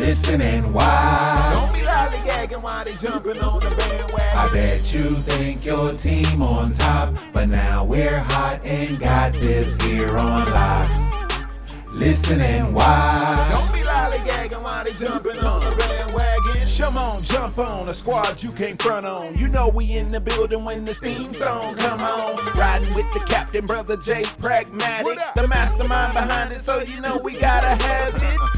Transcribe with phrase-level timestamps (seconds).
[0.00, 1.52] Listen and watch.
[1.52, 4.38] Don't be lollygagging while they jumping on the bandwagon.
[4.38, 9.78] I bet you think your team on top, but now we're hot and got this
[9.82, 10.90] here on lock.
[11.92, 13.50] Listen and watch.
[13.50, 16.30] Don't be lollygagging while they jumping on the bandwagon.
[16.78, 19.36] Come on, jump on a squad you can't front on.
[19.36, 22.36] You know we in the building when this theme song come on.
[22.54, 27.34] Riding with the captain, brother Jay Pragmatic, the mastermind behind it, so you know we
[27.34, 27.99] gotta have it.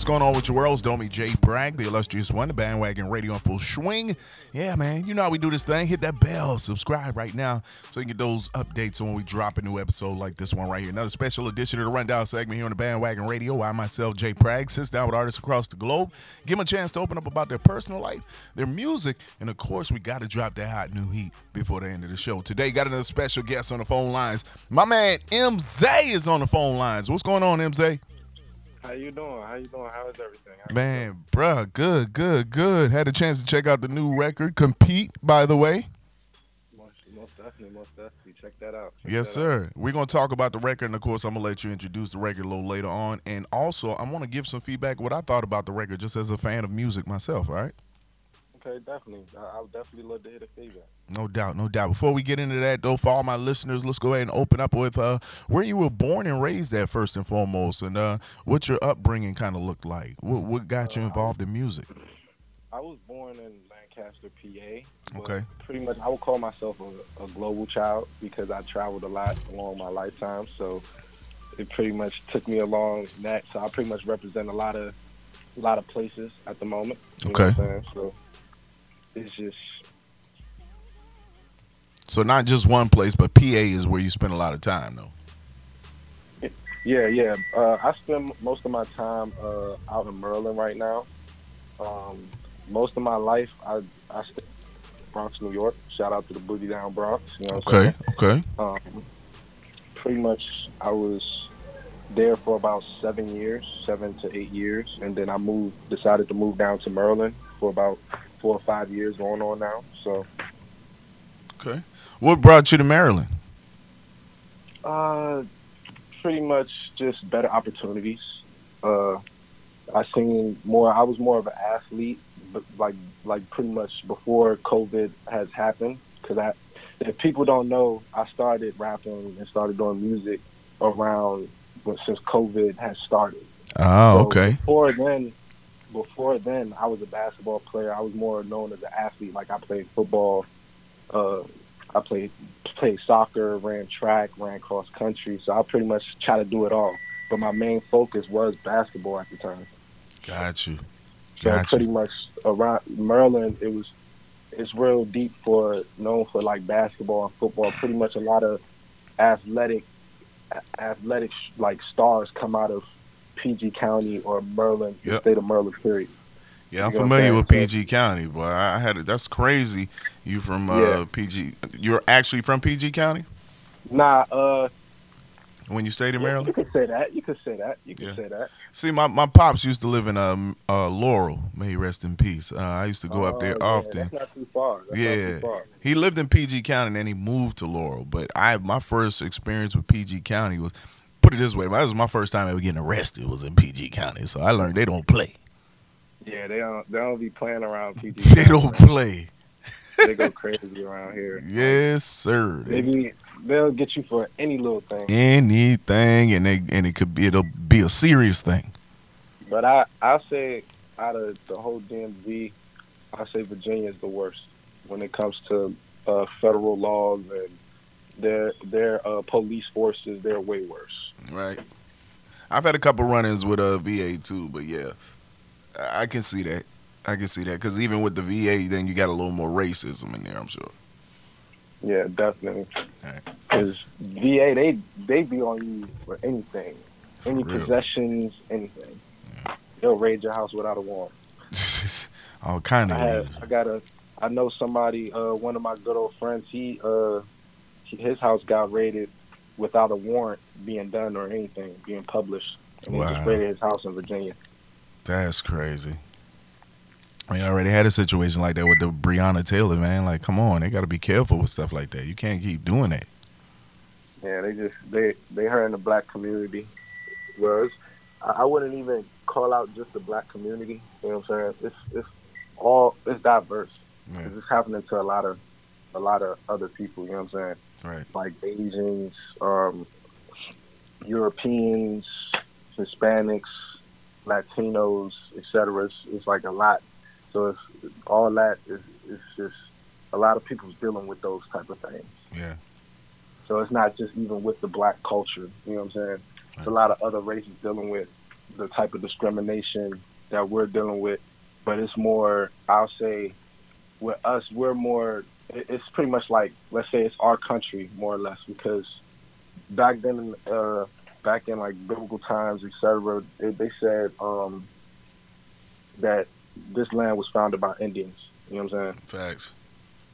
[0.00, 0.82] What's going on with your worlds?
[0.82, 4.16] Me Jay Bragg, the illustrious one, the bandwagon radio in full swing.
[4.50, 5.86] Yeah, man, you know how we do this thing.
[5.86, 9.22] Hit that bell, subscribe right now so you can get those updates on when we
[9.22, 10.88] drop a new episode like this one right here.
[10.88, 13.60] Another special edition of the Rundown segment here on the bandwagon radio.
[13.60, 16.12] I myself, Jay Bragg, sits down with artists across the globe,
[16.46, 19.58] give them a chance to open up about their personal life, their music, and of
[19.58, 22.40] course, we got to drop that hot new heat before the end of the show.
[22.40, 24.46] Today, got another special guest on the phone lines.
[24.70, 27.10] My man M'Zayy is on the phone lines.
[27.10, 28.00] What's going on, M'Zayy?
[28.82, 29.42] How you doing?
[29.42, 29.90] How you doing?
[29.92, 30.54] How is everything?
[30.66, 32.90] How Man, bruh, good, good, good.
[32.90, 35.86] Had a chance to check out the new record, Compete, by the way.
[36.76, 38.32] Most, most definitely, most definitely.
[38.40, 38.94] Check that out.
[39.02, 39.44] Check Yes, that out.
[39.44, 39.70] sir.
[39.76, 41.70] We're going to talk about the record, and of course, I'm going to let you
[41.70, 43.20] introduce the record a little later on.
[43.26, 46.16] And also, I want to give some feedback what I thought about the record just
[46.16, 47.72] as a fan of music myself, all right?
[48.66, 49.24] Okay, definitely.
[49.36, 50.84] I, I would definitely love to hear the feedback.
[51.16, 51.88] No doubt, no doubt.
[51.88, 54.60] Before we get into that, though, for all my listeners, let's go ahead and open
[54.60, 58.18] up with uh, where you were born and raised at first and foremost, and uh,
[58.44, 60.14] what your upbringing kind of looked like.
[60.20, 61.86] What, what got you involved in music?
[62.72, 65.18] I was born in Lancaster, PA.
[65.18, 65.44] Okay.
[65.60, 69.36] Pretty much, I would call myself a, a global child because I traveled a lot
[69.52, 70.46] along my lifetime.
[70.56, 70.82] So
[71.58, 73.44] it pretty much took me along that.
[73.52, 74.94] So I pretty much represent a lot of
[75.56, 76.98] a lot of places at the moment.
[77.26, 77.30] Okay.
[77.32, 77.84] Know what I'm saying?
[77.94, 78.14] So
[79.20, 79.56] it's just
[82.08, 84.96] So not just one place, but PA is where you spend a lot of time,
[84.96, 86.50] though.
[86.84, 87.36] Yeah, yeah.
[87.54, 91.04] Uh, I spend most of my time uh, out in Maryland right now.
[91.78, 92.26] Um,
[92.70, 94.42] most of my life, I I stay
[95.12, 95.74] Bronx, New York.
[95.90, 97.22] Shout out to the Boogie Down Bronx.
[97.38, 98.42] You know Okay, okay.
[98.58, 98.78] Um,
[99.94, 101.48] pretty much, I was
[102.14, 105.76] there for about seven years, seven to eight years, and then I moved.
[105.90, 107.98] Decided to move down to Maryland for about
[108.40, 109.84] four or five years going on now.
[110.02, 110.26] So,
[111.60, 111.82] Okay.
[112.20, 113.28] What brought you to Maryland?
[114.82, 115.42] Uh,
[116.22, 118.20] pretty much just better opportunities.
[118.82, 119.16] Uh,
[119.94, 120.92] I seen more.
[120.92, 122.18] I was more of an athlete,
[122.52, 122.94] but like
[123.24, 125.98] like pretty much before COVID has happened.
[126.22, 126.52] Because I,
[127.00, 130.40] if people don't know, I started rapping and started doing music
[130.80, 131.48] around
[131.84, 133.44] well, since COVID has started.
[133.78, 134.50] Oh, So okay.
[134.52, 135.32] Before then,
[135.92, 137.94] before then, I was a basketball player.
[137.94, 139.34] I was more known as an athlete.
[139.34, 140.46] Like I played football.
[141.12, 141.42] Uh,
[141.94, 142.30] I played
[142.64, 145.38] played soccer, ran track, ran cross country.
[145.42, 146.96] So I pretty much try to do it all.
[147.28, 149.66] But my main focus was basketball at the time.
[150.26, 150.78] Got you.
[151.42, 151.92] So Got pretty you.
[151.92, 152.10] much
[152.44, 153.90] around Maryland, it was
[154.52, 157.70] it's real deep for known for like basketball and football.
[157.72, 158.60] Pretty much a lot of
[159.18, 159.84] athletic
[160.78, 162.84] athletic like stars come out of
[163.42, 165.74] PG County or Maryland, the state of Maryland.
[165.82, 166.08] Period.
[166.70, 168.44] Yeah, I'm You know familiar with PG County, boy.
[168.44, 169.06] I had it.
[169.06, 169.88] That's crazy.
[170.24, 171.04] You from uh, Yeah.
[171.10, 171.54] PG?
[171.78, 173.24] You're actually from PG County
[173.90, 174.68] Nah, uh,
[175.68, 176.46] when you stayed in you Maryland?
[176.48, 177.12] You could say that.
[177.14, 177.78] You could say that.
[177.84, 178.14] You could Yeah.
[178.14, 178.50] say that.
[178.72, 181.42] See, my, my pops used to live in um, uh, Laurel.
[181.56, 182.52] May he rest in peace.
[182.52, 184.00] Uh, I used to go up there Oh, yeah, often.
[184.10, 184.80] That's not too far.
[184.88, 185.62] That's not Yeah, too far.
[185.80, 188.04] he lived in PG County and then he moved to Laurel.
[188.04, 190.72] But I, my first experience with PG County was,
[191.30, 193.28] put it this way, that was my first time ever getting arrested.
[193.28, 195.34] Was in PG County, so I learned they don't play.
[196.26, 196.90] Yeah, they don't.
[196.90, 198.20] They don't be playing around PG.
[198.34, 199.28] They don't play.
[199.96, 201.42] They go crazy around here.
[201.46, 202.62] Yes, sir.
[202.66, 203.12] They be
[203.44, 205.06] they'll get you for any little thing.
[205.08, 208.72] Anything, and they and it could be it'll be a serious thing.
[209.48, 210.64] But I I say
[210.98, 212.52] out of the whole DMV,
[213.14, 214.42] I say Virginia is the worst
[214.88, 215.74] when it comes to
[216.06, 217.50] uh, federal laws and
[218.18, 220.22] their their uh, police forces.
[220.22, 221.09] They're way worse.
[221.30, 221.58] Right.
[222.50, 224.92] I've had a couple run-ins with a VA too, but yeah,
[225.78, 226.64] I I can see that.
[227.06, 229.48] I can see that because even with the VA, then you got a little more
[229.48, 230.36] racism in there.
[230.36, 230.70] I'm sure.
[231.82, 232.66] Yeah, definitely.
[233.02, 233.20] Right.
[233.48, 236.76] Because VA, they they be on you for anything,
[237.24, 239.00] any For possessions, anything.
[239.80, 241.14] They'll raid your house without a warrant.
[242.42, 243.36] All kind of leaves.
[243.42, 243.82] I got a,
[244.18, 246.46] I know somebody, uh, one of my good old friends.
[246.48, 247.20] He, uh,
[247.84, 249.08] he, his house got raided
[249.60, 252.56] without a warrant being done or anything being published.
[252.86, 253.12] And Wow.
[253.12, 254.34] just raided his house in Virginia.
[255.04, 255.96] That's crazy.
[257.30, 260.04] We already had a situation like that with the Breonna Taylor man.
[260.06, 262.06] Like, come on, they got to be careful with stuff like that.
[262.06, 263.04] You can't keep doing that.
[264.22, 266.66] Yeah, they just they they hurting the black community.
[267.38, 267.70] Whereas
[268.22, 270.80] I, I wouldn't even call out just the black community.
[271.02, 271.70] You know what I'm saying?
[271.70, 272.08] It's it's
[272.56, 273.70] all it's diverse.
[274.12, 274.28] Yeah.
[274.36, 275.38] It's happening to a lot of
[275.94, 277.04] a lot of other people.
[277.04, 277.56] You know what I'm saying?
[277.84, 278.04] Right.
[278.14, 279.86] Like Asians, um,
[281.06, 282.06] Europeans,
[282.76, 283.42] Hispanics,
[284.26, 285.84] Latinos, etc.
[285.84, 286.82] It's, it's like a lot.
[287.32, 287.46] So
[287.82, 289.56] it's all that is it's just
[290.12, 292.04] a lot of people's dealing with those type of things.
[292.34, 292.54] Yeah.
[293.46, 295.48] So it's not just even with the black culture.
[295.66, 296.18] You know what I'm saying?
[296.56, 298.08] It's a lot of other races dealing with
[298.56, 301.20] the type of discrimination that we're dealing with,
[301.64, 302.50] but it's more.
[302.68, 303.32] I'll say,
[304.00, 305.24] with us, we're more.
[305.54, 308.86] It- It's pretty much like let's say it's our country more or less because
[309.70, 310.86] back then, uh,
[311.22, 313.22] back in like biblical times, etc.
[313.38, 314.66] They, they said um,
[316.00, 316.26] that
[316.72, 318.16] this land was founded by Indians.
[318.50, 318.94] You know what I'm saying?
[319.06, 319.52] Facts.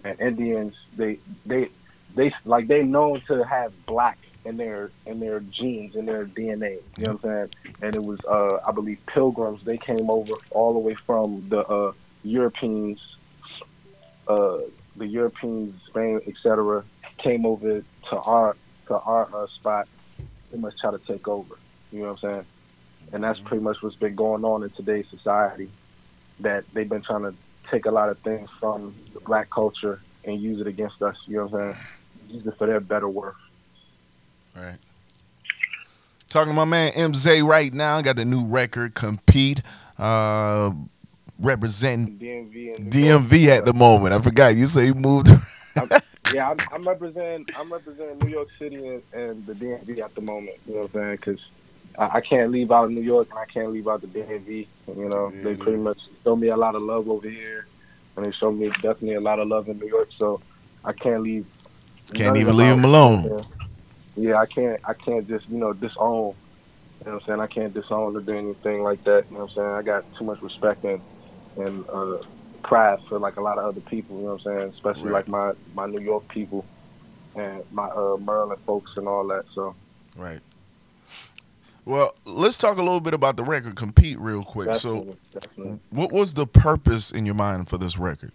[0.04, 1.68] and Indians they they
[2.14, 6.78] they like they known to have black in their in their genes in their DNA.
[6.98, 7.74] You know what I'm saying?
[7.82, 11.60] And it was uh I believe pilgrims they came over all the way from the
[11.66, 11.92] uh
[12.22, 13.00] Europeans
[14.28, 14.58] uh
[14.96, 16.84] the Europeans, Spain, etc.
[17.18, 18.56] came over to our
[18.86, 19.88] to our uh, spot.
[20.50, 21.56] They must try to take over.
[21.92, 22.44] You know what I'm saying?
[23.12, 25.68] And that's pretty much what's been going on in today's society.
[26.40, 27.34] That they've been trying to
[27.70, 31.16] take a lot of things from the black culture and use it against us.
[31.26, 31.84] You know what I'm saying?
[32.28, 33.36] Use it for their better worth.
[34.56, 34.78] Right.
[36.28, 38.00] Talking to my man M'Zayy right now.
[38.00, 39.62] Got the new record, Compete.
[39.98, 40.72] Uh,
[41.38, 44.14] representing DMV and DMV at the moment.
[44.14, 44.54] I forgot.
[44.54, 45.28] You say you moved.
[46.34, 50.20] yeah, I'm, I'm representing I'm representing New York City and, and the DMV at the
[50.20, 50.56] moment.
[50.66, 51.16] You know what I'm saying?
[51.16, 51.46] Because
[51.98, 54.66] I, I can't leave out of New York and I can't leave out the DMV.
[54.88, 57.66] You know, Yeah, they pretty much show me a lot of love over here,
[58.16, 60.08] and they show me definitely a lot of love in New York.
[60.16, 60.40] So
[60.84, 61.46] I can't leave.
[62.14, 63.24] Can't even leave them alone.
[63.24, 63.40] Yeah.
[64.18, 64.80] Yeah, I can't.
[64.84, 66.34] I can't just you know disown.
[67.00, 67.40] You know what I'm saying?
[67.40, 69.26] I can't disown or do anything like that.
[69.28, 69.68] You know what I'm saying?
[69.68, 71.00] I got too much respect and
[71.56, 72.18] and uh,
[72.62, 74.16] pride for like a lot of other people.
[74.16, 74.72] You know what I'm saying?
[74.74, 75.26] Especially Right.
[75.26, 76.64] like my my New York people
[77.34, 79.44] and my uh, Maryland folks and all that.
[79.54, 79.74] So
[80.16, 80.40] Right.
[81.84, 84.74] Well, let's talk a little bit about the record, Compete, real quick.
[84.74, 85.78] So, definitely, definitely.
[85.90, 88.32] what was the purpose in your mind for this record?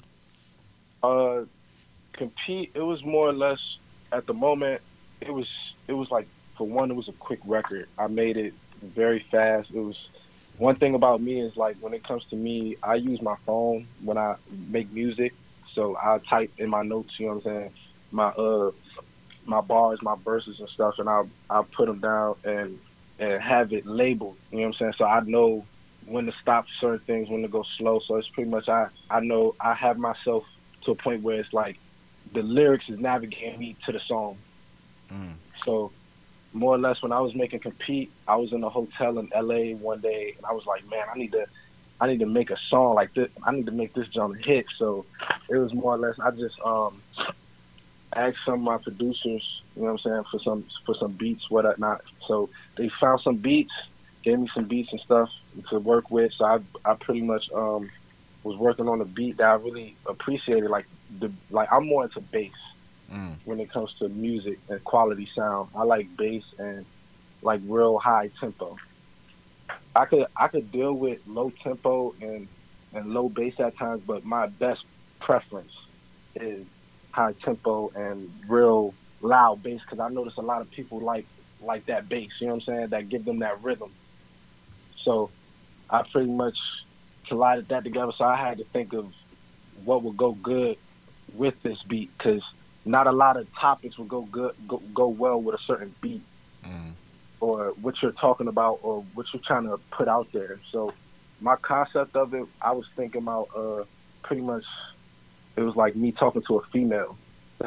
[1.03, 1.41] Uh,
[2.13, 2.71] compete.
[2.73, 3.59] It was more or less
[4.13, 4.81] at the moment.
[5.19, 5.47] It was
[5.87, 6.27] it was like
[6.57, 7.87] for one, it was a quick record.
[7.97, 9.69] I made it very fast.
[9.73, 9.97] It was
[10.61, 13.87] one thing about me is like when it comes to me, I use my phone
[14.03, 14.35] when I
[14.69, 15.33] make music.
[15.73, 17.19] So I type in my notes.
[17.19, 17.71] You know what I'm saying?
[18.11, 18.71] My uh
[19.43, 22.79] my bars, my verses and stuff, and I I put them down and
[23.17, 24.37] and have it labeled.
[24.51, 24.93] You know what I'm saying?
[24.99, 25.65] So I know
[26.05, 27.99] when to stop certain things, when to go slow.
[28.05, 30.43] So it's pretty much I I know I have myself
[30.83, 31.79] to a point where it's like
[32.33, 34.37] the lyrics is navigating me to the song.
[35.09, 35.33] Mm.
[35.65, 35.91] So
[36.53, 39.75] more or less when I was making compete, I was in a hotel in LA
[39.77, 41.45] one day and I was like, Man, I need to
[41.99, 44.65] I need to make a song like this I need to make this jump hit.
[44.77, 45.05] So
[45.49, 47.01] it was more or less I just um
[48.15, 51.49] asked some of my producers, you know what I'm saying, for some for some beats,
[51.49, 52.01] whatnot.
[52.27, 53.73] So they found some beats,
[54.23, 55.29] gave me some beats and stuff
[55.69, 56.31] to work with.
[56.37, 57.89] So I I pretty much um
[58.43, 60.69] was working on a beat that I really appreciated.
[60.69, 60.87] Like
[61.19, 62.51] the like I'm more into bass
[63.11, 63.35] Mm.
[63.43, 65.69] when it comes to music and quality sound.
[65.75, 66.85] I like bass and
[67.41, 68.77] like real high tempo.
[69.93, 72.47] I could I could deal with low tempo and
[72.93, 74.85] and low bass at times, but my best
[75.19, 75.73] preference
[76.35, 76.65] is
[77.11, 81.25] high tempo and real loud bass because I notice a lot of people like
[81.61, 82.31] like that bass.
[82.39, 82.87] You know what I'm saying?
[82.87, 83.91] That give them that rhythm.
[85.03, 85.31] So
[85.89, 86.57] I pretty much
[87.27, 88.13] collided that together.
[88.17, 89.13] So I had to think of
[89.83, 90.77] what would go good
[91.33, 92.43] with this beat because
[92.85, 96.23] not a lot of topics would go good go, go well with a certain beat
[96.65, 96.95] Mm.
[97.39, 100.61] or what you're talking about or what you're trying to put out there.
[100.71, 100.91] So
[101.39, 103.83] my concept of it, I was thinking about uh
[104.23, 104.63] pretty much
[105.57, 107.19] it was like me talking to a female,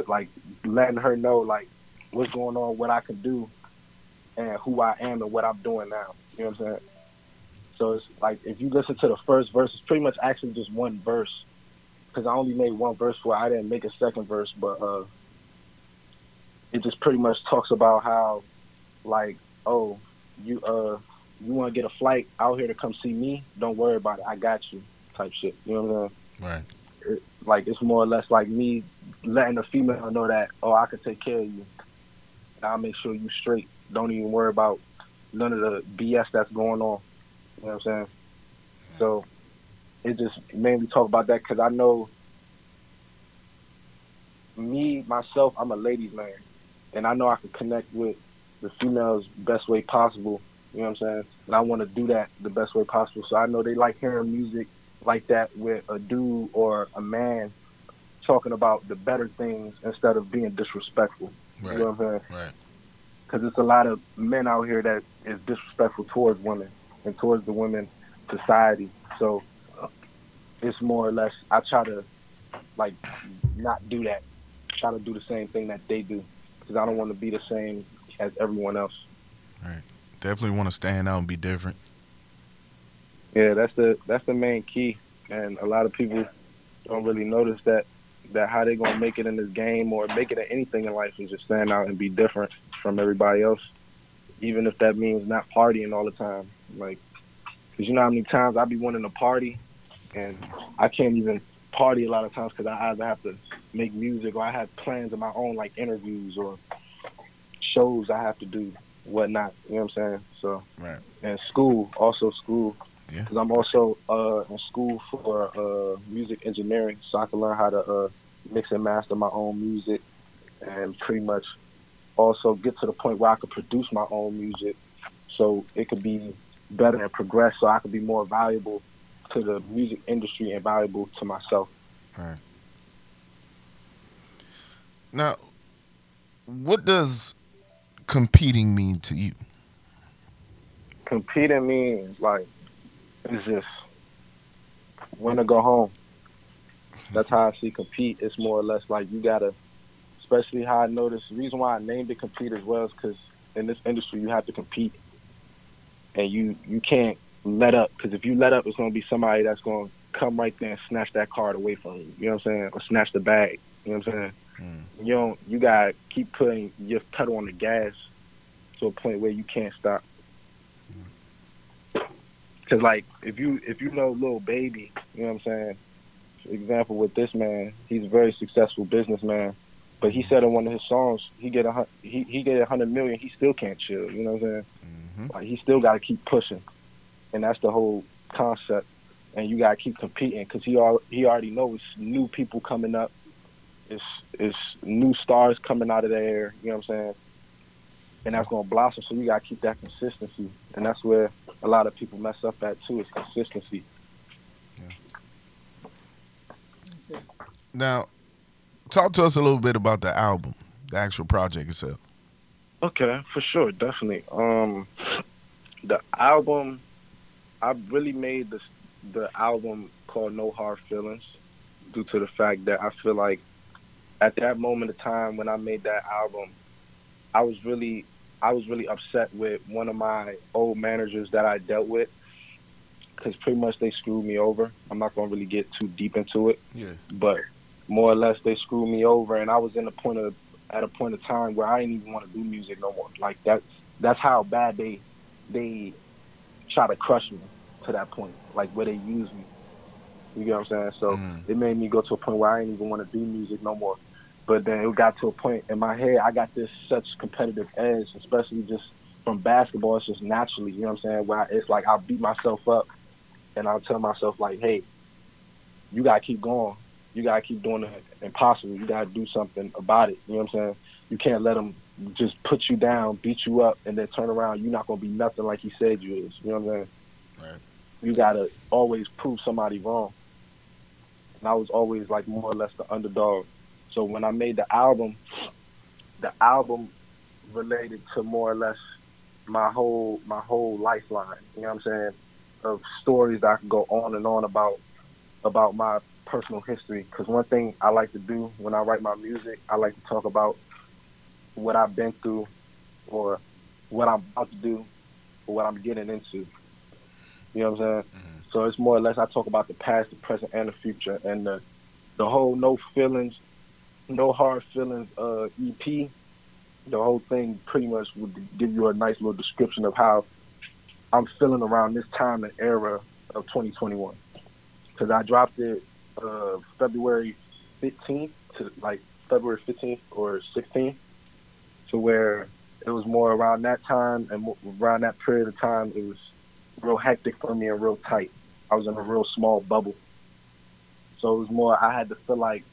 [0.09, 0.31] like
[0.65, 1.69] letting her know like
[2.13, 3.51] what's going on, what I can do,
[4.37, 6.15] and who I am and what I'm doing now.
[6.37, 6.79] You know what I'm saying?
[7.77, 10.73] So it's like if you listen to the first verse, it's pretty much actually just
[10.73, 11.31] one verse
[12.15, 13.39] because I only made one verse for it.
[13.39, 15.05] I didn't make a second verse, but uh,
[16.73, 18.43] it just pretty much talks about how,
[19.05, 19.99] like, oh,
[20.43, 20.99] you uh,
[21.41, 23.43] you want to get a flight out here to come see me?
[23.59, 24.25] Don't worry about it.
[24.27, 24.83] I got you,
[25.15, 25.55] type shit.
[25.65, 26.53] You know what I'm saying?
[26.53, 26.65] Right.
[27.13, 28.83] It, like it's more or less like me
[29.25, 31.67] letting a female know that oh, I can take care of you.
[32.63, 33.69] I'll make sure you straight.
[33.93, 34.81] Don't even worry about
[35.33, 37.01] none of the BS that's going on.
[37.59, 38.07] You know what I'm saying?
[38.99, 39.25] So
[40.05, 42.09] it just me talk about that because I know
[44.57, 46.33] me myself, I'm a ladies man,
[46.93, 48.17] and I know I can connect with
[48.61, 50.41] the females best way possible.
[50.73, 51.25] You know what I'm saying?
[51.47, 53.25] And I want to do that the best way possible.
[53.29, 54.69] So I know they like hearing music
[55.05, 57.53] like that with a dude or a man
[58.25, 61.33] talking about the better things instead of being disrespectful.
[61.63, 61.73] Right.
[61.75, 62.23] You know what I'm saying?
[62.31, 62.53] Right.
[63.27, 66.71] because it's a lot of men out here that is disrespectful towards women
[67.05, 67.89] and towards the women
[68.31, 68.89] society.
[69.19, 69.43] So
[70.65, 72.05] it's more or less I try to
[72.77, 72.95] like
[73.57, 74.23] not do that.
[74.69, 76.25] Try to do the same thing that they do
[76.61, 77.85] because I don't want to be the same
[78.19, 79.05] as everyone else.
[79.65, 79.83] Right.
[80.21, 81.77] Definitely want to stand out and be different.
[83.35, 84.97] Yeah, that's the that's the main key,
[85.29, 86.25] and a lot of people
[86.87, 87.85] don't really notice that
[88.33, 90.95] that how they gonna make it in this game or make it in anything in
[90.95, 92.53] life is just stand out and be different
[92.83, 93.61] from everybody else,
[94.41, 96.49] even if that means not partying all the time.
[96.77, 96.99] Like,
[97.45, 99.59] cause you know how many times I be wanting to party,
[100.15, 100.39] and
[100.79, 101.41] I can't even
[101.73, 103.37] party a lot of times because I either have to
[103.73, 106.59] make music or I have plans of my own, like interviews or
[107.61, 108.73] shows I have to do,
[109.05, 109.53] whatnot.
[109.69, 110.25] You know what I'm saying?
[110.41, 110.99] So Right.
[111.23, 112.77] and school, also school.
[113.13, 113.21] Yeah.
[113.23, 117.71] Because I'm also uh, in school for uh, music engineering, so I can learn how
[117.71, 118.09] to uh,
[118.51, 120.01] mix and master my own music,
[120.63, 121.45] and pretty much
[122.17, 124.77] also get to the point where I could produce my own music,
[125.37, 126.35] so it could be
[126.71, 128.83] better and progress, so I could be more valuable
[129.35, 131.69] to the music industry and valuable to myself.
[135.13, 135.37] Now,
[136.47, 137.35] what does
[138.07, 139.33] competing mean to you?
[141.05, 142.47] Competing means like
[143.25, 143.67] it's just
[145.19, 145.91] when to go home.
[147.13, 148.19] That's how I see compete.
[148.21, 149.53] It's more or less like you gotta,
[150.21, 151.29] especially how I noticed.
[151.29, 153.17] The reason why I named it compete as well is because
[153.55, 154.93] in this industry you have to compete,
[156.15, 159.43] and you you can't let up because if you let up, it's gonna be somebody
[159.43, 162.15] that's gonna come right there and snatch that card away from you.
[162.19, 162.71] You know what I'm saying?
[162.73, 163.61] Or snatch the bag.
[163.85, 164.33] You know what I'm saying?
[164.61, 165.07] Mm.
[165.07, 165.39] You don't.
[165.47, 167.93] You gotta keep putting your pedal on the gas
[168.81, 170.05] to a point where you can't stop.
[172.69, 175.79] Cause like if you if you know Lil Baby, you know what I'm saying.
[176.47, 179.57] For example, with this man, he's a very successful businessman,
[180.01, 182.67] but he said in one of his songs, he get a he he get a
[182.67, 184.11] hundred million, he still can't chill.
[184.11, 184.67] You know what I'm saying?
[184.83, 186.63] hmm Like he still got to keep pushing,
[187.35, 188.87] and that's the whole concept.
[189.37, 192.95] And you got to keep competing because he al- he already knows new people coming
[192.95, 193.11] up.
[193.91, 194.03] It's
[194.35, 196.55] it's new stars coming out of there.
[196.63, 197.15] You know what I'm saying?
[198.25, 199.03] And that's gonna blossom.
[199.03, 201.31] So you got to keep that consistency, and that's where
[201.63, 203.01] a lot of people mess up at too.
[203.01, 203.83] Is consistency.
[207.77, 208.07] Now,
[208.89, 210.55] talk to us a little bit about the album,
[210.93, 211.99] the actual project itself.
[212.85, 214.23] Okay, for sure, definitely.
[214.31, 214.87] Um,
[215.83, 216.81] the album,
[217.65, 218.61] I really made the
[219.13, 221.25] the album called No Hard Feelings
[221.93, 223.41] due to the fact that I feel like
[224.21, 226.51] at that moment of time when I made that album,
[227.35, 228.05] I was really
[228.43, 232.11] I was really upset with one of my old managers that I dealt with
[233.17, 234.71] because pretty much they screwed me over.
[234.91, 236.93] I'm not gonna really get too deep into it Yeah.
[237.15, 237.41] but
[237.89, 240.35] more or less they screwed me over and I was in a point of
[240.71, 243.09] at a point of time where I didn't even want to do music no more.
[243.19, 243.65] Like that's
[244.01, 245.01] that's how bad they
[245.49, 245.95] they
[246.75, 247.41] try to crush me
[247.87, 249.49] to that point, like where they use me.
[250.35, 250.93] You get what I'm saying?
[251.01, 251.45] So Mm.
[251.49, 253.61] it made me go to a point where I didn't even want to do music
[253.63, 253.97] no more.
[254.47, 257.67] But then it got to a point in my head, I got this such competitive
[257.79, 258.83] edge, especially just
[259.25, 259.97] from basketball.
[259.99, 261.27] It's just naturally, you know what I'm saying?
[261.27, 262.87] Where I, it's like I'll beat myself up
[263.57, 264.85] and I'll tell myself like, hey,
[265.91, 266.77] you gotta keep going.
[267.15, 268.77] You gotta keep doing the impossible.
[268.77, 270.19] You gotta do something about it.
[270.27, 270.77] You know what I'm saying?
[271.11, 271.77] You can't let them
[272.15, 274.63] just put you down, beat you up, and then turn around.
[274.63, 276.33] You're not gonna be nothing like he said you is.
[276.43, 276.89] You know what I'm saying?
[277.43, 277.61] Right.
[278.03, 280.13] You gotta always prove somebody wrong.
[281.41, 283.47] And I was always like more or less the underdog.
[283.93, 285.17] So when I made the album,
[286.21, 286.89] the album
[287.53, 288.79] related to more or less
[289.47, 291.39] my whole my whole lifeline.
[291.55, 292.11] You know what I'm saying?
[292.65, 294.81] Of stories that I can go on and on about
[295.45, 297.07] about my personal history.
[297.09, 300.01] Because one thing I like to do when I write my music, I like to
[300.09, 300.57] talk about
[301.55, 302.47] what I've been through,
[303.09, 303.41] or
[303.91, 304.85] what I'm about to do,
[305.47, 306.47] or what I'm getting into.
[307.55, 308.03] You know what I'm saying?
[308.03, 308.39] Mm-hmm.
[308.51, 311.21] So it's more or less I talk about the past, the present, and the future,
[311.25, 311.61] and the
[312.17, 313.35] the whole no feelings,
[314.09, 316.11] no hard feelings uh, EP
[316.87, 320.25] the whole thing pretty much would give you a nice little description of how
[321.13, 323.01] I'm feeling around this time and era
[323.35, 324.15] of 2021.
[324.89, 325.83] Because I dropped it
[326.23, 327.37] uh, February
[327.83, 330.97] 15th to like February 15th or 16th,
[331.91, 332.49] to where
[332.87, 335.93] it was more around that time and around that period of time.
[335.95, 336.19] It was
[336.81, 338.31] real hectic for me and real tight.
[338.71, 339.95] I was in a real small bubble.
[341.19, 342.65] So it was more, I had to feel like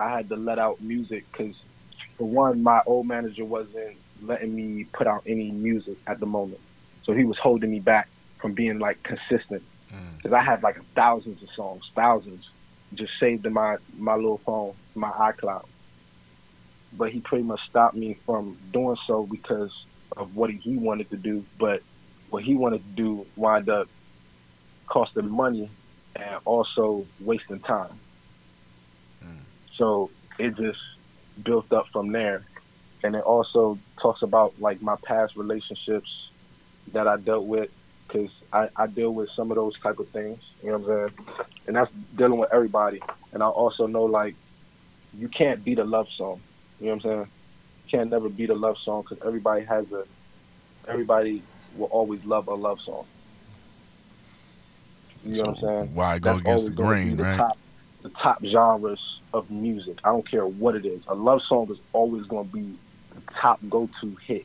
[0.00, 1.54] I had to let out music because
[2.16, 6.60] for one, my old manager wasn't letting me put out any music at the moment,
[7.04, 9.62] so he was holding me back from being like consistent.
[10.16, 10.38] Because mm.
[10.38, 12.48] I had like thousands of songs, thousands,
[12.94, 15.64] just saved in my my little phone, my iCloud.
[16.96, 21.16] But he pretty much stopped me from doing so because of what he wanted to
[21.16, 21.44] do.
[21.58, 21.82] But
[22.30, 23.88] what he wanted to do wound up
[24.86, 25.70] costing money
[26.16, 27.98] and also wasting time.
[29.24, 29.40] Mm.
[29.76, 30.80] So it just
[31.42, 32.44] built up from there.
[33.04, 36.28] And it also talks about like my past relationships
[36.92, 37.70] that I dealt with
[38.06, 40.38] because I, I deal with some of those type of things.
[40.62, 41.46] You know what I'm saying?
[41.66, 43.00] And that's dealing with everybody.
[43.32, 44.34] And I also know like
[45.16, 46.40] you can't beat a love song.
[46.82, 47.28] You know what I'm saying?
[47.88, 50.04] Can't never beat a love song because everybody has a
[50.88, 51.40] everybody
[51.76, 53.04] will always love a love song.
[55.24, 55.94] You know what I'm saying?
[55.94, 57.36] Why go That's against the grain, the right?
[57.36, 57.58] Top,
[58.02, 59.98] the top genres of music.
[60.02, 61.02] I don't care what it is.
[61.06, 62.74] A love song is always going to be
[63.14, 64.44] the top go-to hit.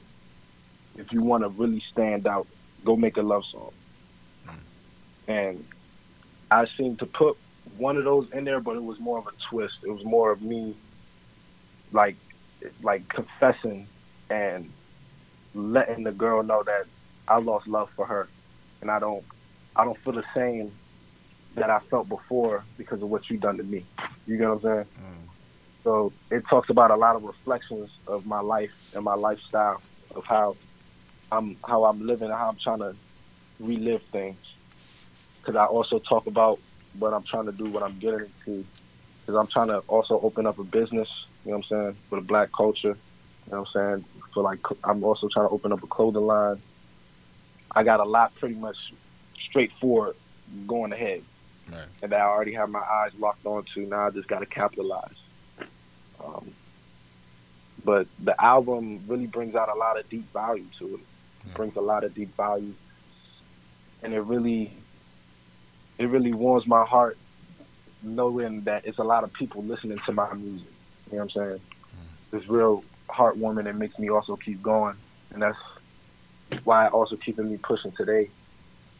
[0.96, 2.46] If you want to really stand out,
[2.86, 3.72] go make a love song.
[4.48, 4.60] Mm.
[5.28, 5.66] And
[6.52, 7.36] I seem to put
[7.80, 9.80] one of those in there, but it was more of a twist.
[9.84, 10.76] It was more of me,
[11.92, 12.16] like,
[12.82, 13.88] like confessing
[14.30, 14.70] and
[15.54, 16.86] letting the girl know that
[17.28, 18.28] I lost love for her,
[18.82, 19.24] and I don't,
[19.76, 20.72] I don't feel the same
[21.56, 23.84] that I felt before because of what you done to me.
[24.28, 24.86] You get what I'm saying?
[25.02, 25.18] Mm.
[25.84, 29.82] So it talks about a lot of reflections of my life and my lifestyle
[30.16, 30.56] of how
[31.32, 32.96] I'm how I'm living and how I'm trying to
[33.60, 34.38] relive things.
[35.40, 36.60] Because I also talk about
[37.00, 38.66] what I'm trying to do, what I'm getting into.
[39.22, 41.10] Because I'm trying to also open up a business.
[41.48, 41.98] You know what I'm saying?
[42.10, 42.90] For the black culture.
[42.90, 44.06] You know what I'm saying?
[44.34, 46.62] For like, I'm also trying to open up a clothing line.
[47.74, 48.76] I got a lot pretty much
[49.40, 50.18] straightforward
[50.68, 51.24] going ahead.
[51.72, 51.86] Right.
[52.04, 53.86] And I already have my eyes locked onto.
[53.86, 55.16] Now I just got to capitalize.
[56.22, 56.52] Um,
[57.86, 61.00] but the album really brings out a lot of deep value to it.
[61.46, 61.54] Yeah.
[61.54, 62.74] Brings a lot of deep value,
[64.04, 64.74] and it really,
[65.98, 67.18] it really warms my heart
[68.04, 70.68] knowing that it's a lot of people listening to my music.
[71.12, 71.60] You know what I'm saying?
[71.60, 72.38] Mm.
[72.38, 74.96] It's real heartwarming and makes me also keep going,
[75.34, 75.58] and that's
[76.64, 78.30] why also keeping me pushing today.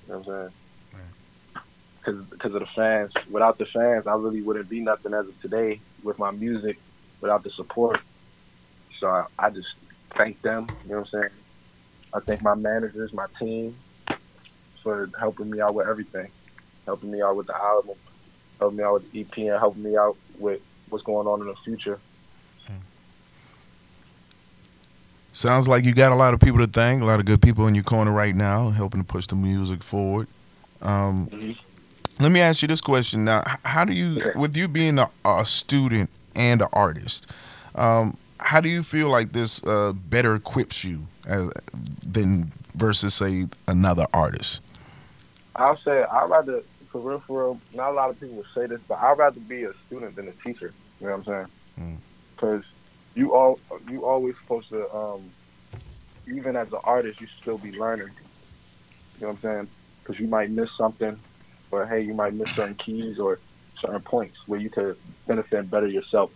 [0.08, 0.54] You know what I'm saying?
[2.08, 3.12] because because of the fans.
[3.30, 6.80] Without the fans, I really wouldn't be nothing as of today with my music.
[7.20, 8.00] Without the support,
[9.00, 9.70] so I, I just
[10.16, 10.68] thank them.
[10.84, 11.34] You know what I'm saying?
[12.14, 13.76] I thank my managers, my team,
[14.84, 16.30] for helping me out with everything,
[16.86, 17.96] helping me out with the album,
[18.60, 21.48] helping me out with the EP, and helping me out with what's going on in
[21.48, 22.00] the future.
[25.38, 27.68] Sounds like you got a lot of people to thank, a lot of good people
[27.68, 30.28] in your corner right now, helping to push the music forward.
[30.82, 31.52] Um, mm-hmm.
[32.20, 35.46] Let me ask you this question now: How do you, with you being a, a
[35.46, 37.28] student and an artist,
[37.76, 41.52] um, how do you feel like this uh, better equips you as,
[42.02, 44.62] than versus say another artist?
[45.56, 46.64] I'll say I'd rather,
[47.02, 47.62] for real, for real.
[47.74, 50.28] Not a lot of people would say this, but I'd rather be a student than
[50.28, 50.74] a teacher.
[51.00, 52.02] You know what I'm saying?
[52.36, 52.66] Because mm.
[53.16, 55.22] you all, you always supposed to, um,
[56.28, 58.10] even as an artist, you still be learning.
[59.20, 59.68] You know what I'm saying?
[60.04, 61.18] Because you might miss something
[61.72, 63.40] or hey, you might miss certain keys or
[63.80, 66.32] certain points where you could benefit and better yourself.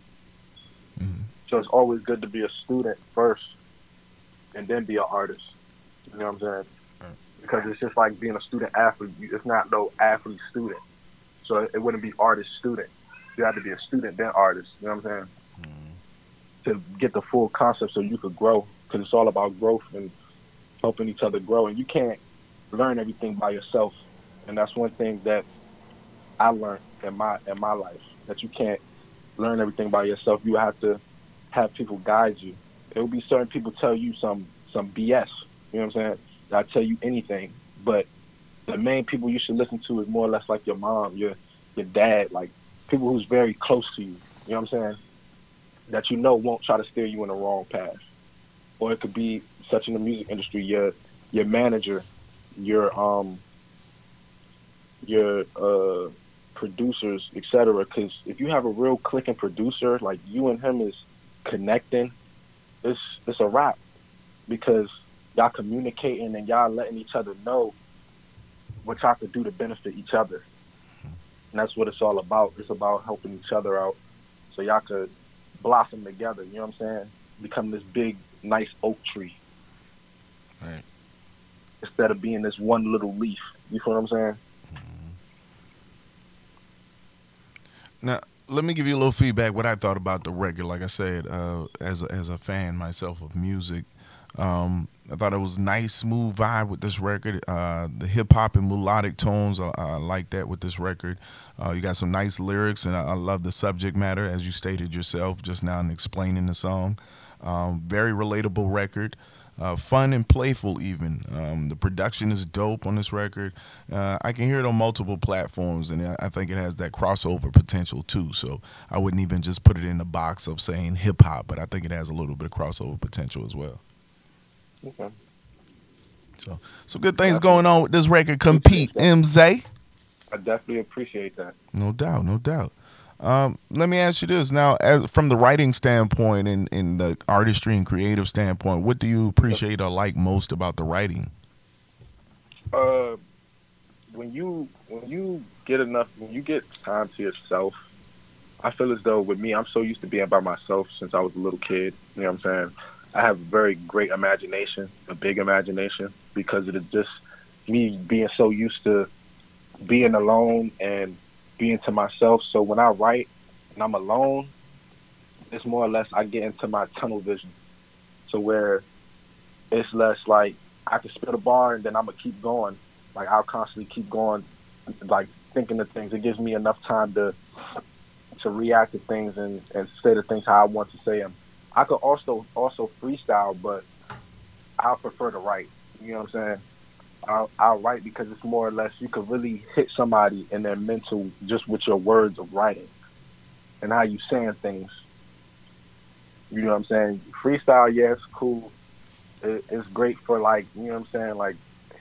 [0.99, 1.21] Mm-hmm.
[1.49, 3.45] So it's always good to be a student first,
[4.55, 5.53] and then be an artist.
[6.11, 6.65] You know what I'm saying?
[7.41, 9.11] Because it's just like being a student athlete.
[9.19, 10.79] It's not no athlete student.
[11.43, 12.89] So it wouldn't be artist student.
[13.37, 14.69] You have to be a student then artist.
[14.81, 15.27] You know what I'm saying?
[15.61, 16.71] Mm-hmm.
[16.71, 18.67] To get the full concept, so you could grow.
[18.87, 20.11] Because it's all about growth and
[20.81, 21.67] helping each other grow.
[21.67, 22.19] And you can't
[22.71, 23.93] learn everything by yourself
[24.47, 25.45] and that's one thing that
[26.39, 28.79] I learned in my in my life that you can't
[29.37, 30.41] learn everything by yourself.
[30.43, 30.99] You have to
[31.51, 32.55] have people guide you.
[32.95, 35.27] It will be certain people tell you some some BS.
[35.71, 36.17] You know what I'm saying?
[36.53, 38.07] I tell you anything, but
[38.67, 41.35] the main people you should listen to is more or less like your mom, your
[41.75, 42.51] your dad, like
[42.89, 44.21] people who's very close to you.
[44.45, 44.97] You know what I'm saying?
[45.89, 47.91] That you know won't try to steer you in the wrong path.
[48.79, 50.93] Or it could be such in the music industry, your
[51.31, 52.05] your manager,
[52.55, 53.41] your um
[55.01, 56.11] your uh
[56.55, 57.85] producers, etc.
[57.85, 60.95] Because if you have a real clicking producer, like you and him is
[61.47, 62.11] connecting,
[62.83, 63.75] it's it's a wrap.
[64.47, 64.89] Because
[65.35, 67.73] y'all communicating and y'all letting each other know
[68.83, 70.43] what y'all could do to benefit each other.
[71.03, 72.53] And that's what it's all about.
[72.57, 73.95] It's about helping each other out
[74.53, 75.09] so y'all could
[75.61, 77.11] blossom together, you know what I'm saying?
[77.41, 79.35] Become this big, nice oak tree.
[80.61, 80.81] Right.
[81.81, 83.39] Instead of being this one little leaf.
[83.71, 84.37] You feel what I'm saying?
[88.01, 89.53] Now, let me give you a little feedback.
[89.53, 92.75] What I thought about the record, like I said, uh, as a, as a fan
[92.75, 93.85] myself of music,
[94.37, 97.43] um, I thought it was nice, smooth vibe with this record.
[97.47, 101.19] Uh, the hip hop and melodic tones, I, I, like that with this record.
[101.63, 104.53] Uh, you got some nice lyrics, and I, I, love the subject matter, as you
[104.53, 106.97] stated yourself just now in explaining the song.
[107.41, 109.17] Um, very relatable record.
[109.59, 111.23] Uh, fun and playful, even.
[111.35, 113.53] Um, the production is dope on this record.
[113.91, 117.51] Uh, I can hear it on multiple platforms, and I think it has that crossover
[117.51, 118.31] potential too.
[118.33, 121.59] So I wouldn't even just put it in the box of saying hip hop, but
[121.59, 123.81] I think it has a little bit of crossover potential as well.
[124.87, 125.09] Okay.
[126.37, 128.39] So, so good things going on with this record.
[128.39, 129.65] Compete, M'Zayy.
[130.33, 131.53] I definitely appreciate that.
[131.73, 132.71] No doubt, no doubt.
[133.19, 137.17] Um, let me ask you this now: as, from the writing standpoint and, and the
[137.27, 141.29] artistry and creative standpoint, what do you appreciate or like most about the writing?
[142.73, 143.17] Uh,
[144.13, 147.75] when you when you get enough, when you get time to yourself,
[148.63, 151.19] I feel as though with me, I'm so used to being by myself since I
[151.19, 151.93] was a little kid.
[152.15, 152.75] You know what I'm saying?
[153.13, 157.09] I have a very great imagination, a big imagination, because it is just
[157.67, 159.07] me being so used to
[159.85, 161.17] being alone and
[161.57, 162.43] being to myself.
[162.43, 163.27] So when I write
[163.73, 164.47] and I'm alone,
[165.51, 167.49] it's more or less I get into my tunnel vision.
[168.31, 168.83] to where
[169.71, 170.55] it's less like
[170.87, 172.77] I can spit a bar and then I'm gonna keep going.
[173.15, 174.45] Like I'll constantly keep going,
[175.03, 176.13] like thinking of things.
[176.13, 177.33] It gives me enough time to
[178.41, 181.33] to react to things and, and say the things how I want to say them.
[181.75, 183.83] I could also also freestyle, but
[184.79, 185.69] I prefer to write.
[186.01, 186.61] You know what I'm saying?
[187.27, 190.75] I'll, I'll write because it's more or less you could really hit somebody in their
[190.75, 192.87] mental just with your words of writing
[193.81, 194.89] and how you saying things.
[196.49, 197.21] You know what I'm saying?
[197.43, 198.73] Freestyle, yeah, cool.
[199.43, 201.55] It, it's great for like you know what I'm saying, like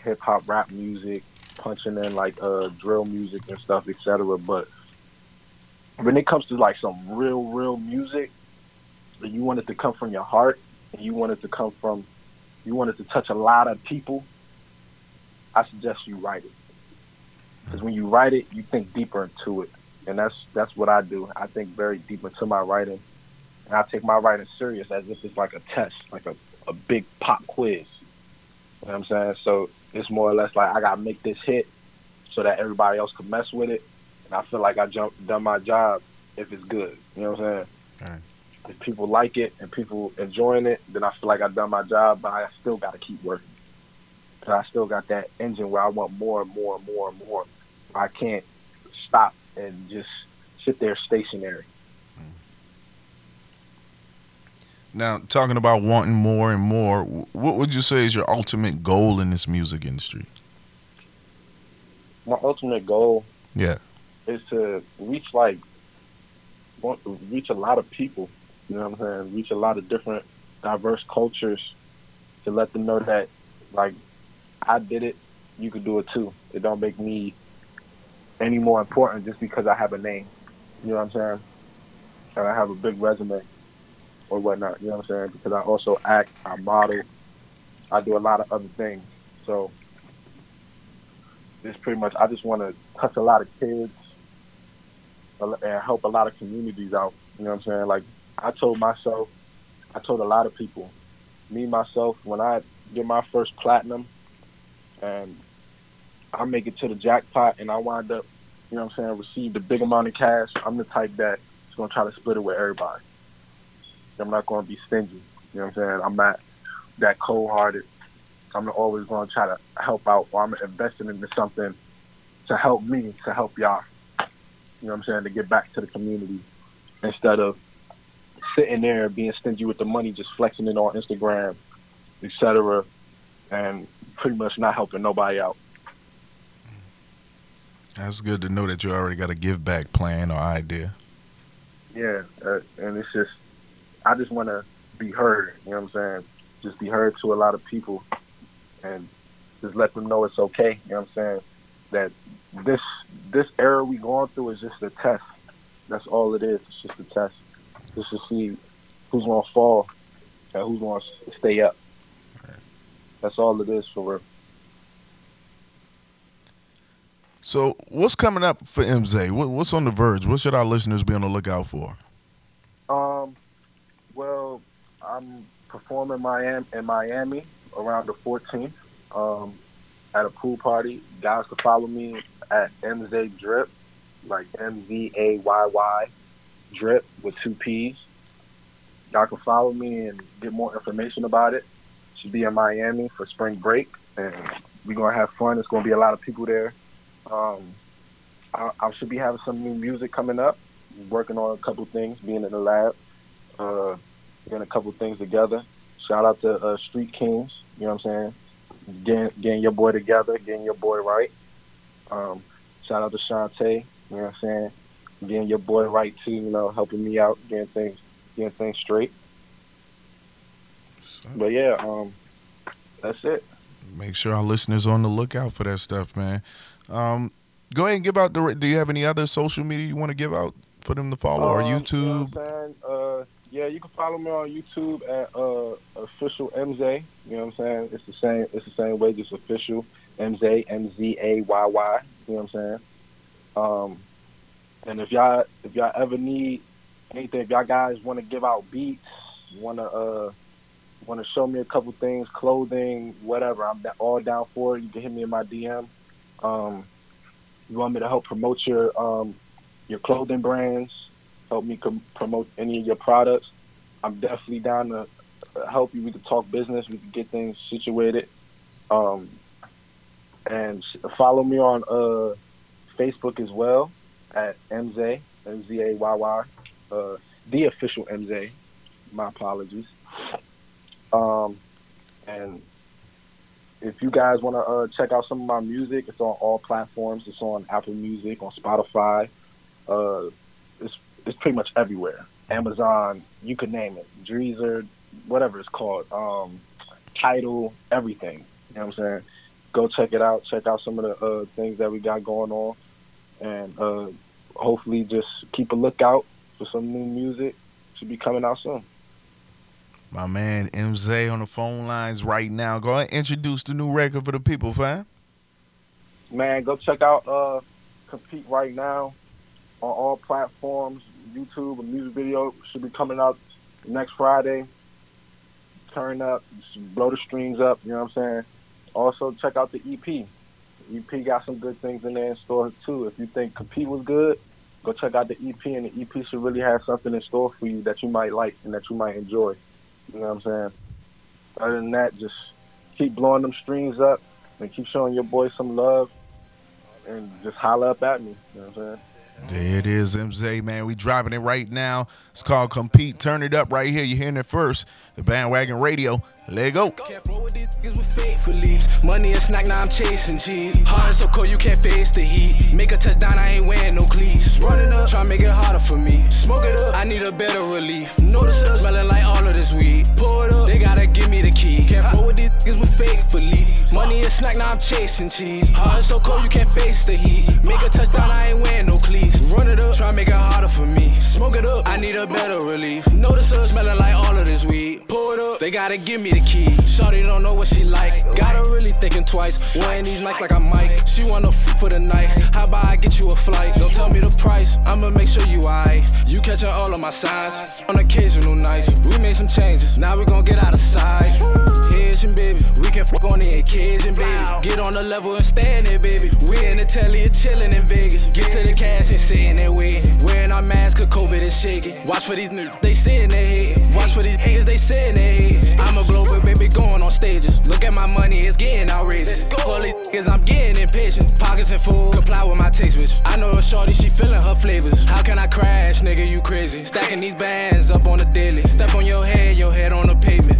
[0.04, 1.24] hip hop, rap music,
[1.59, 4.38] punching in like uh drill music and stuff, etc.
[4.38, 4.66] But
[5.98, 8.33] when it comes to like some real, real music,
[9.28, 10.59] you want it to come from your heart
[10.92, 12.04] and you want it to come from
[12.64, 14.24] you want it to touch a lot of people
[15.54, 16.50] i suggest you write it.
[17.64, 19.70] Because when you write it you think deeper into it.
[20.06, 21.30] And that's that's what i do.
[21.37, 23.00] I think very deep into my writing.
[23.66, 26.35] And i take my writing serious as if it's like a test like a,
[26.66, 27.87] a big pop quiz.
[28.83, 29.35] You know what i'm saying?
[29.42, 31.66] So it's more or less like i gotta make this hit
[32.33, 33.83] so that everybody else can mess with it.
[34.24, 36.02] And i feel like i jump, done my job
[36.37, 36.96] if it's good.
[37.16, 37.66] You know what i'm
[38.00, 38.20] saying
[38.70, 41.83] if people like it and people enjoying it, then I feel like I've done my
[41.83, 43.46] job, but I still got to keep working.
[44.42, 47.18] Cause I still got that engine where I want more and more and more and
[47.26, 47.44] more.
[47.94, 48.44] I can't
[49.06, 50.09] stop and just
[50.64, 51.64] sit there stationary.
[52.18, 52.30] Mm-hmm.
[54.98, 59.20] Now, talking about wanting more and more, what would you say is your ultimate goal
[59.20, 60.24] in this music industry?
[62.24, 63.78] My ultimate goal, yeah,
[64.26, 65.59] is to reach like
[66.80, 68.30] want to reach a lot of people
[68.70, 69.35] you know what I'm saying?
[69.35, 70.24] Reach a lot of different,
[70.62, 71.61] diverse cultures
[72.44, 73.28] to let them know that,
[73.72, 73.94] like,
[74.64, 75.16] I did it,
[75.59, 76.33] you could do it too.
[76.54, 77.35] It don't make me
[78.40, 80.30] any more important just because I have a name.
[80.85, 81.44] You know what I'm saying?
[82.37, 83.40] And I have a big resume
[84.28, 84.80] or whatnot.
[84.80, 85.30] You know what I'm saying?
[85.33, 87.02] Because I also act, I model,
[87.90, 89.02] I do a lot of other things.
[89.46, 89.72] So
[91.64, 93.92] it's pretty much I just want to touch a lot of kids
[95.40, 97.14] and help a lot of communities out.
[97.37, 97.87] You know what I'm saying?
[97.87, 98.04] Like
[98.42, 99.29] I told myself,
[99.94, 100.90] I told a lot of people,
[101.50, 102.62] me myself, when I
[102.94, 104.07] get my first platinum
[105.03, 105.37] and
[106.33, 108.24] I make it to the jackpot and I wind up,
[108.70, 111.40] you know what I'm saying, receive the big amount of cash, I'm the type that's
[111.76, 113.03] going to try to split it with everybody.
[114.18, 115.14] I'm not to be stingy.
[115.55, 116.00] You know what I'm saying?
[116.05, 116.40] I'm not
[116.98, 117.85] that cold-hearted.
[118.55, 121.74] I'm always going to try to help out or I'm investing into something
[122.48, 123.83] to help me, to help y'all.
[124.18, 124.26] You
[124.88, 125.24] know what I'm saying?
[125.24, 126.40] To get back to the community
[127.03, 127.59] instead of
[128.55, 131.55] sitting there being stingy with the money, just flexing it on Instagram,
[132.22, 132.85] etc.,
[133.50, 135.57] and pretty much not helping nobody out.
[137.96, 140.94] That's good to know that you already got a give back plan or idea.
[141.94, 143.33] Yeah, uh, and it's just,
[144.07, 144.64] I just want to
[144.98, 145.55] be heard.
[145.64, 146.24] You know what I'm saying?
[146.62, 148.05] Just be heard to a lot of people,
[148.85, 149.09] and
[149.61, 150.79] just let them know it's okay.
[150.87, 151.40] You know what I'm saying?
[151.90, 152.12] That
[152.64, 152.81] this
[153.31, 155.24] this era we going through is just a test.
[155.88, 156.61] That's all it is.
[156.68, 157.35] It's just a test,
[157.94, 158.57] just to see
[159.11, 159.88] who's gonna fall
[160.55, 161.05] and who's gonna
[161.38, 161.76] stay up.
[163.20, 164.22] That's all it is for real.
[167.42, 169.31] So, what's coming up for M'Zayy?
[169.31, 170.26] what's on the verge?
[170.26, 171.96] What should our listeners be on the lookout for?
[172.88, 173.35] Um,
[174.14, 174.61] well,
[175.03, 177.42] I'm performing Miami in Miami
[177.76, 178.72] around the 14th
[179.14, 179.55] um,
[180.14, 181.00] at a pool party.
[181.20, 183.68] Guys can follow me at MZ Drip,
[184.26, 186.07] like M Z A Y Y
[186.72, 187.96] Drip with two P's.
[189.12, 191.64] Y'all can follow me and get more information about it.
[192.16, 194.35] Should be in Miami for spring break, and
[194.85, 195.59] we're gonna have fun.
[195.59, 196.72] It's gonna be a lot of people there.
[197.30, 197.62] Um,
[198.54, 200.59] I, I, should be having some new music coming up.
[201.09, 202.94] Working on a couple things, being in the lab,
[203.59, 203.96] uh,
[204.44, 205.62] getting a couple things together.
[205.98, 207.62] Shout out to uh, Street Kings.
[207.78, 209.04] You know what I'm saying?
[209.04, 211.30] Getting, getting your boy together, getting your boy right.
[212.11, 212.42] Um,
[212.83, 213.85] shout out to Shantae.
[214.11, 214.70] You know what I'm saying?
[215.26, 216.33] Getting your boy right too.
[216.33, 217.98] You know, helping me out, getting things,
[218.37, 219.12] getting things straight.
[221.37, 222.12] But yeah, um,
[223.02, 223.44] that's it.
[223.96, 226.42] Make sure our listeners on the lookout for that stuff, man.
[226.88, 227.33] Um,
[227.74, 228.54] go ahead and give out the.
[228.54, 231.16] Do you have any other social media you want to give out for them to
[231.16, 232.35] follow um, or YouTube?
[232.35, 237.02] You know uh, yeah, you can follow me on YouTube at uh, official MZ.
[237.26, 237.88] You know what I'm saying?
[237.92, 238.46] It's the same.
[238.52, 239.85] It's the same way, just official
[240.18, 242.00] MZ M Z A Y Y.
[242.28, 242.80] You know what I'm saying?
[243.56, 243.98] Um,
[244.87, 246.62] and if y'all if y'all ever need
[247.14, 249.03] anything, if y'all guys want to give out beats,
[249.57, 250.33] want to uh
[251.07, 254.85] want to show me a couple things, clothing, whatever, I'm all down for it.
[254.85, 255.88] You can hit me in my DM.
[256.43, 256.87] Um,
[257.69, 259.35] you want me to help promote your um,
[259.88, 260.93] your clothing brands,
[261.51, 263.47] help me com- promote any of your products.
[264.03, 265.07] I'm definitely down to
[265.71, 266.03] help you.
[266.03, 266.87] We can talk business.
[266.88, 268.29] We can get things situated.
[268.90, 269.29] Um,
[270.49, 270.83] and
[271.19, 272.35] follow me on uh,
[272.99, 273.93] Facebook as well
[274.35, 276.43] at MZ M Z A Y Y,
[276.93, 277.16] uh,
[277.49, 278.51] the official MZ.
[279.12, 279.87] My apologies.
[281.12, 281.57] Um,
[282.27, 282.62] and
[283.81, 286.59] if you guys want to uh, check out some of my music, it's on all
[286.59, 287.25] platforms.
[287.27, 289.29] It's on Apple Music, on Spotify.
[289.88, 290.27] Uh,
[290.81, 292.25] it's it's pretty much everywhere.
[292.51, 294.07] Amazon, you could name it.
[294.25, 294.87] Deezer,
[295.27, 296.11] whatever it's called.
[296.12, 296.61] Um,
[297.14, 298.45] Tidal, everything.
[298.71, 299.23] You know what I'm saying?
[299.73, 300.45] Go check it out.
[300.45, 302.77] Check out some of the uh, things that we got going on,
[303.40, 304.09] and uh,
[304.55, 306.24] hopefully just keep a lookout
[306.59, 307.55] for some new music.
[307.98, 308.83] to be coming out soon.
[310.11, 312.79] My man M'Zayy on the phone lines right now.
[312.79, 315.07] Go ahead and introduce the new record for the people, fam.
[316.31, 317.61] Man, go check out uh,
[318.09, 319.14] Compete right now
[319.81, 321.03] on all platforms.
[321.33, 323.38] YouTube, a music video should be coming out
[323.87, 324.66] next Friday.
[325.92, 326.42] Turn up,
[326.76, 328.44] blow the strings up, you know what I'm saying?
[328.94, 330.26] Also, check out the EP.
[330.96, 333.07] EP got some good things in there in store too.
[333.07, 334.38] If you think Compete was good,
[334.83, 337.66] go check out the EP, and the EP should really have something in store for
[337.66, 339.55] you that you might like and that you might enjoy.
[340.12, 340.72] You know what I'm saying?
[341.61, 342.35] Other than that, just
[342.96, 344.20] keep blowing them streams up
[344.59, 346.11] and keep showing your boy some love
[347.09, 348.37] and just holler up at me.
[348.55, 349.00] You know what I'm saying?
[349.48, 350.85] There it is, M'Zayy, man.
[350.85, 352.09] We driving it right now.
[352.31, 353.18] It's called Compete.
[353.18, 354.05] Turn it up right here.
[354.05, 354.87] You're hearing it first.
[355.14, 356.22] The Bandwagon Radio.
[356.48, 356.90] Let go.
[356.90, 359.05] Can't roll with these niggas with fateful leaps.
[359.05, 360.72] Money a snack, now I'm chasing G.
[360.85, 362.72] Hard so cold, you can't face the heat.
[362.72, 364.59] Make a touchdown, I ain't wearing no cleats.
[364.59, 366.29] Running up, try make it harder for me.
[366.31, 368.18] Smoke it up, I need a better relief.
[368.20, 370.07] Notice us smelling like all of this weed.
[370.16, 371.87] Pour it up, they gotta give me the key.
[371.87, 373.92] Can't roll with these niggas with fake leaps.
[373.92, 375.68] Money a snack, now I'm chasing cheese.
[375.70, 377.62] Hard so cold, you can't face the heat.
[377.62, 379.38] Make a touchdown, I ain't wearing no cleats.
[379.53, 381.18] Run it up, try make it harder for me.
[381.20, 383.12] Smoke it up, I need a better relief.
[383.12, 385.07] Notice us smelling like all of this weed.
[385.09, 386.77] Pour it up, they gotta give me the key.
[386.87, 388.25] Shorty don't know what she like.
[388.37, 389.62] Got her really thinking twice.
[389.75, 391.09] Wearing these nights like I might.
[391.09, 392.29] She wanna f for the night.
[392.53, 393.75] How about I get you a flight?
[393.77, 394.79] Don't tell me the price.
[394.85, 396.07] I'ma make sure you I.
[396.27, 397.81] You catching all of my signs.
[397.88, 399.99] On occasional nights, we made some changes.
[399.99, 401.31] Now we gon' get out of sight.
[401.87, 402.61] Occasion, baby.
[402.83, 404.37] We can fuck on the occasion, baby.
[404.62, 406.31] Get on the level and stand there, baby.
[406.49, 408.27] We in the telly and chillin' in Vegas.
[408.27, 410.11] Get to the cash and sitting there waiting.
[410.25, 412.05] Wearing our masks, cause COVID is shaking.
[412.07, 413.95] Watch for these niggas, they sitting there hating.
[413.95, 415.81] Watch for these niggas, they sitting there hating.
[415.81, 417.66] I'm a global baby, going on stages.
[417.66, 419.40] Look at my money, it's getting outrageous.
[419.40, 421.38] These niggas, I'm getting impatient.
[421.38, 423.20] Pockets and full, comply with my taste, bitch.
[423.24, 425.04] I know a shorty, she feeling her flavors.
[425.04, 426.30] How can I crash, nigga?
[426.30, 426.80] You crazy.
[426.80, 428.62] Stacking these bands up on the daily.
[428.64, 430.59] Step on your head, your head on the pavement.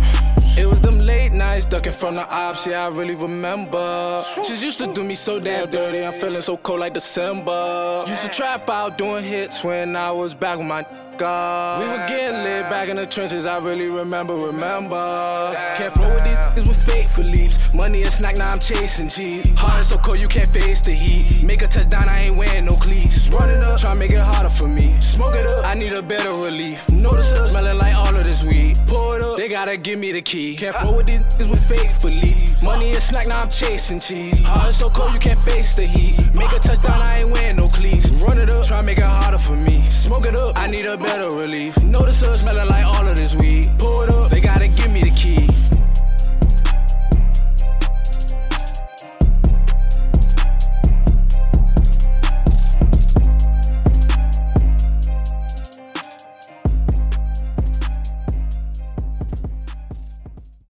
[0.59, 4.25] It was them late nights ducking from the ops, yeah, I really remember.
[4.43, 8.05] She's used to do me so damn dirty, I'm feeling so cold like December.
[8.07, 10.85] Used to trap out doing hits when I was back with my
[11.21, 11.83] God.
[11.83, 15.53] We was getting lit back in the trenches, I really remember, remember.
[15.77, 17.75] Can't flow with these niggas with fake for leaps.
[17.75, 19.45] Money a snack, now I'm chasing cheap.
[19.55, 21.43] Heart so cold, you can't face the heat.
[21.43, 23.29] Make a touchdown, I ain't wearing no cleats.
[23.29, 24.99] Running up, try make it harder for me.
[25.01, 26.89] Smoke it up, I need a better relief.
[26.89, 28.79] Notice us smelling like all of this weed.
[28.87, 30.57] Pour it up, they gotta give me the key.
[30.57, 32.63] Can't flow with these niggas with fake for leaps.
[32.63, 34.41] Money a snack, now I'm chasing cheese.
[34.41, 36.17] Heart is so cold, you can't face the heat.
[36.35, 38.09] Make a touchdown, I ain't wearing no cleats.
[38.25, 39.83] Run it up, try make it harder for me.
[39.91, 41.83] Smoke it up, I need a better relief.
[41.83, 43.69] Notice us smelling like all of this weed.
[43.81, 45.60] It up, they gotta give me the key.